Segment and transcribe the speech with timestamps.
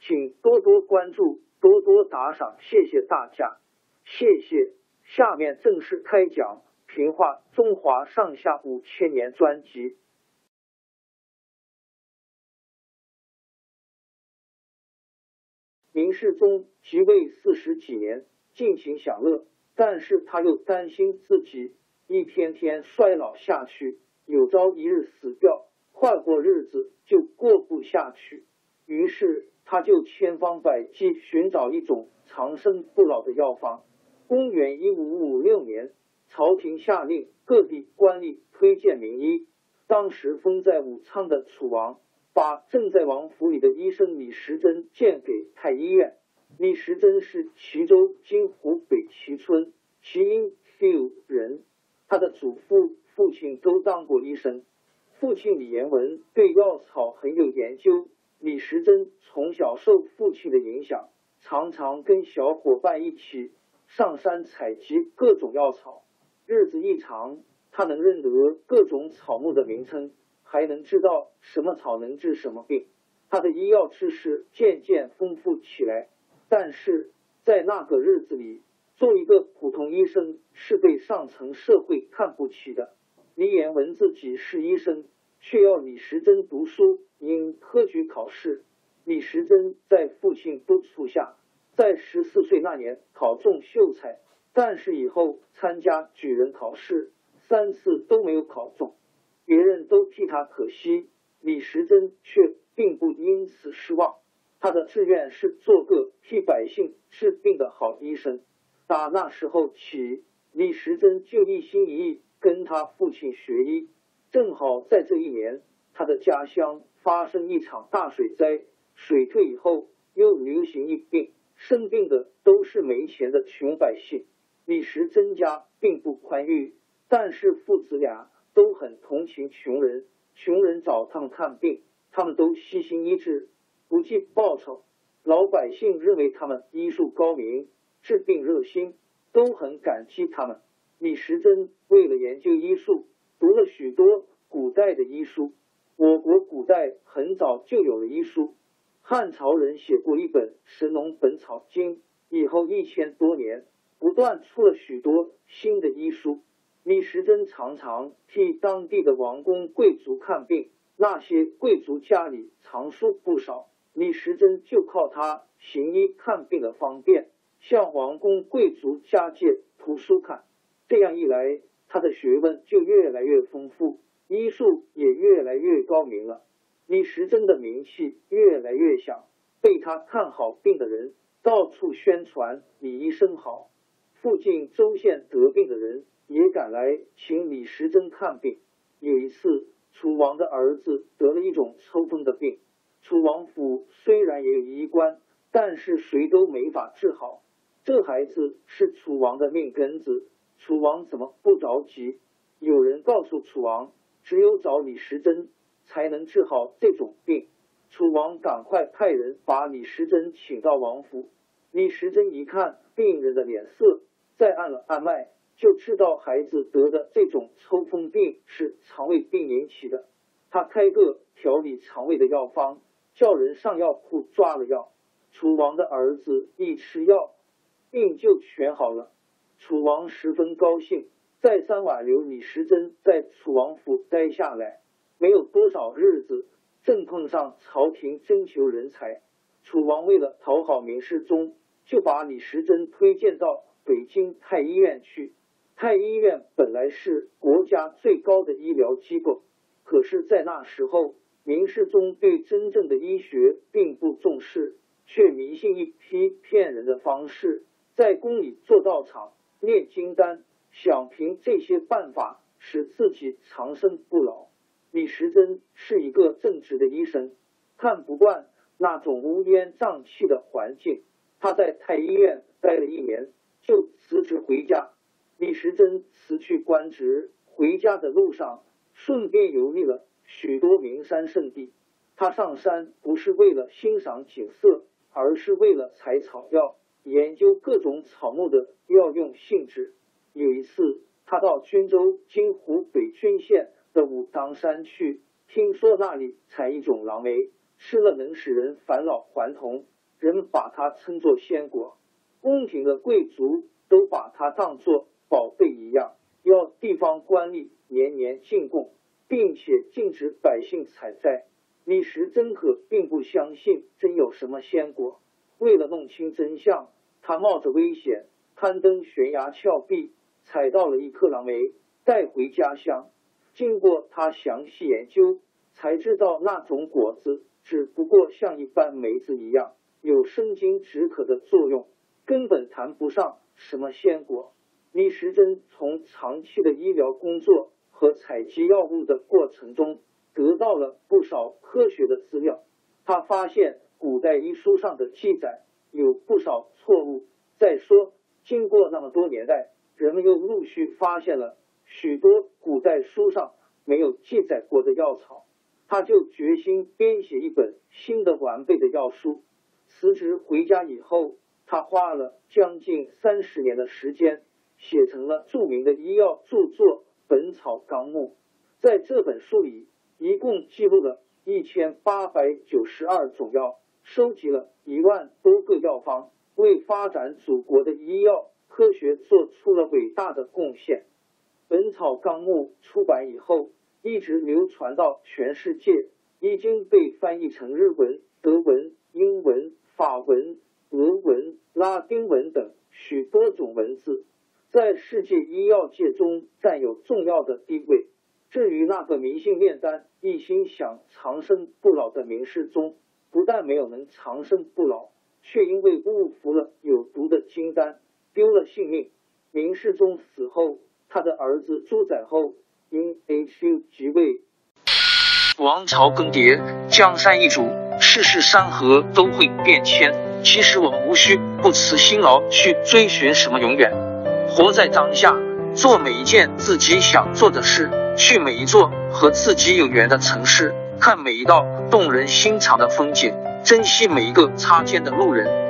[0.00, 3.58] 请多多关注，多多打赏，谢谢大家，
[4.04, 4.72] 谢谢。
[5.04, 6.62] 下面正式开讲
[6.94, 9.98] 《评话中华上下五千年》专辑。
[15.92, 21.74] 明世宗即位四十几年，尽情享乐，但是他又担心自己
[22.06, 28.46] 一天天衰老下去，有朝一日死掉，快过日子就过不下去，
[28.86, 29.49] 于是。
[29.70, 33.84] 他就千方百计寻找一种长生不老的药方。
[34.26, 35.92] 公元一五五六年，
[36.26, 39.46] 朝廷下令各地官吏推荐名医。
[39.86, 42.00] 当时封在武昌的楚王，
[42.34, 46.16] 把正在王府里的医生李时珍荐给太医院。
[46.58, 49.72] 李时珍是徐州今湖北蕲村
[50.02, 51.62] 齐阴六人，
[52.08, 54.64] 他的祖父、父亲都当过医生。
[55.20, 58.08] 父亲李延文对药草很有研究。
[58.40, 63.52] 李时珍从小受父亲的影响，常常跟小伙伴一起
[63.86, 66.04] 上山采集各种药草。
[66.46, 67.40] 日子一长，
[67.70, 70.12] 他能认得各种草木的名称，
[70.42, 72.86] 还能知道什么草能治什么病。
[73.28, 76.08] 他的医药知识渐渐丰富起来。
[76.48, 77.12] 但是
[77.44, 78.62] 在那个日子里，
[78.96, 82.94] 做一个普通医生是被上层社会看不起的。
[83.34, 85.04] 李延文自己是医生，
[85.40, 87.00] 却要李时珍读书。
[87.20, 88.64] 因科举考试，
[89.04, 91.36] 李时珍在父亲督促下，
[91.76, 94.18] 在十四岁那年考中秀才，
[94.54, 98.96] 但是以后参加举人考试三次都没有考中，
[99.44, 101.10] 别人都替他可惜，
[101.40, 104.16] 李时珍却并不因此失望。
[104.58, 108.40] 他的志愿是做个替百姓治病的好医生。
[108.86, 113.90] 打那时候起，李时珍就一心一意跟他父亲学医。
[114.32, 115.60] 正好在这一年，
[115.92, 116.82] 他的家乡。
[117.02, 118.60] 发生一场大水灾，
[118.94, 124.26] 水退以后又流行疫病，生病的都是没钱的穷百姓。
[124.66, 126.74] 李时珍家并不宽裕，
[127.08, 130.04] 但是父子俩都很同情穷人。
[130.34, 131.82] 穷人找他们看病，
[132.12, 133.48] 他们都悉心医治，
[133.88, 134.84] 不计报酬。
[135.22, 137.68] 老百姓认为他们医术高明，
[138.02, 138.94] 治病热心，
[139.32, 140.60] 都很感激他们。
[140.98, 143.06] 李时珍为了研究医术，
[143.38, 145.52] 读了许多古代的医书。
[146.00, 148.54] 我国古代很早就有了医书，
[149.02, 151.96] 汉朝人写过一本《神农本草经》，
[152.30, 153.66] 以后一千多年
[153.98, 156.40] 不断出了许多新的医书。
[156.84, 167.28] 李时珍常常替当地的王公贵族看病，那些贵族家里藏书不少，李时珍就靠他行医看病的方便，
[167.60, 170.44] 向王公贵族家借图书看。
[170.88, 174.00] 这样一来，他的学问就越来越丰富。
[174.36, 176.42] 医术也越来越高明了，
[176.86, 179.24] 李时珍的名气越来越响，
[179.60, 183.70] 被他看好病的人到处宣传李医生好，
[184.14, 188.58] 附近州县得病的人也赶来请李时珍看病。
[189.00, 192.60] 有一次，楚王的儿子得了一种抽风的病，
[193.02, 197.42] 楚王府虽然也有医官，但是谁都没法治好。
[197.82, 200.28] 这孩子是楚王的命根子，
[200.58, 202.20] 楚王怎么不着急？
[202.60, 203.90] 有人告诉楚王。
[204.30, 205.48] 只有找李时珍
[205.86, 207.48] 才能治好这种病。
[207.88, 211.28] 楚王赶快派人把李时珍请到王府。
[211.72, 214.02] 李时珍一看病人的脸色，
[214.38, 220.06] 再按了按脉，就知道孩子得的这种抽风病是肠胃病引起的。
[220.48, 222.80] 他开个调理肠胃的药方，
[223.14, 224.92] 叫人上药铺抓了药。
[225.32, 227.32] 楚王的儿子一吃药，
[227.90, 229.10] 病就全好了。
[229.58, 231.08] 楚王十分高兴，
[231.40, 234.80] 再三挽留李时珍在楚王府待下来。
[235.18, 236.46] 没有多少日子，
[236.82, 239.22] 正碰上朝廷征求人才，
[239.64, 241.54] 楚王为了讨好明世宗，
[241.84, 245.32] 就把李时珍推荐到北京太医院去。
[245.76, 249.42] 太医院本来是国家最高的医疗机构。
[249.82, 254.76] 可是，在那时候，明世宗对真正的医学并不重视，
[255.06, 257.64] 却迷信一批骗人的方式，
[257.96, 264.46] 在宫里做道场、念金丹，想凭这些办法使自己长生不老。
[264.90, 267.32] 李时珍是一个正直的医生，
[267.76, 271.02] 看不惯那种乌烟瘴气的环境，
[271.38, 273.28] 他在太医院待了一年，
[273.62, 274.90] 就辞职回家。
[275.38, 278.62] 李时珍辞去官职，回家的路上。
[278.92, 281.72] 顺便游历了许多名山圣地。
[282.16, 289.94] 他上山不是为了欣赏景色，而是为了采草药，研究各种草木的药用性质。
[290.32, 299.86] 有一次，他到均州（今湖北均县）的武当山去，听说那里采一种狼莓，吃了能使人返老还童，
[300.18, 301.96] 人们把它称作仙果。
[302.40, 307.68] 宫廷的贵族都把它当作宝贝一样，要地方官吏。
[307.92, 308.92] 年年进贡，
[309.26, 311.46] 并且禁止百姓采摘。
[311.84, 315.20] 李时珍可并不相信真有什么仙果。
[315.58, 320.12] 为了弄清真相，他冒着危险攀登悬崖峭壁，
[320.50, 321.72] 采到了一颗狼莓，
[322.04, 323.08] 带回家乡。
[323.54, 325.38] 经过他详细研究，
[325.74, 331.86] 才知道那种果子只不过像一般梅子一样，有生津止渴的作用，
[332.26, 334.52] 根本谈不上什么鲜果。
[334.92, 337.70] 李时珍从长期的医疗工作。
[337.92, 340.00] 和采集药物的过程中，
[340.32, 342.62] 得到了不少科学的资料。
[343.04, 345.60] 他发现古代医书上的记载
[345.90, 347.26] 有不少错误。
[347.58, 349.68] 再说，经过那么多年代，
[350.00, 353.52] 人们又陆续发现了许多古代书上
[353.84, 355.44] 没有记载过的药草。
[355.88, 359.42] 他就决心编写一本新的完备的药书。
[359.88, 361.36] 辞职回家以后，
[361.66, 364.40] 他花了将近三十年的时间，
[364.78, 366.86] 写成了著名的医药著作。
[367.28, 368.36] 《本草纲目》
[368.82, 369.86] 在这本书里，
[370.16, 381.00] 一共记录了一千八百九十二种药，收集了一万多个药方，为发展祖国的医药科学做出了伟大的贡献。
[381.68, 383.70] 《本草纲目》出版以后，
[384.00, 386.06] 一直流传到全世界，
[386.40, 390.56] 已经被翻译成日文、德文、英文、法文、
[390.90, 394.24] 俄文、拉丁文等许多种文字。
[394.70, 398.06] 在世界医药界中占有重要的地位。
[398.50, 402.96] 至于那个迷信炼丹、一心想长生不老的名士中，
[403.30, 405.08] 不但没有能长生不老，
[405.42, 408.00] 却因为误服了有毒的金丹，
[408.40, 409.10] 丢了性命。
[409.52, 410.78] 明世宗死后，
[411.10, 412.54] 他的儿子朱载后
[412.88, 414.40] 因 H 即位，
[415.58, 416.58] 王朝更迭，
[416.88, 417.68] 江山易主，
[418.00, 420.14] 世事山河都会变迁。
[420.42, 423.92] 其实我们无需不辞辛劳去追寻什么永远。
[424.48, 425.36] 活在当下，
[425.74, 435.69] 做每一件自己想做的事，去每一座和自己有缘的城市，看每一道动人心肠的风景，珍惜每一个擦肩的路人。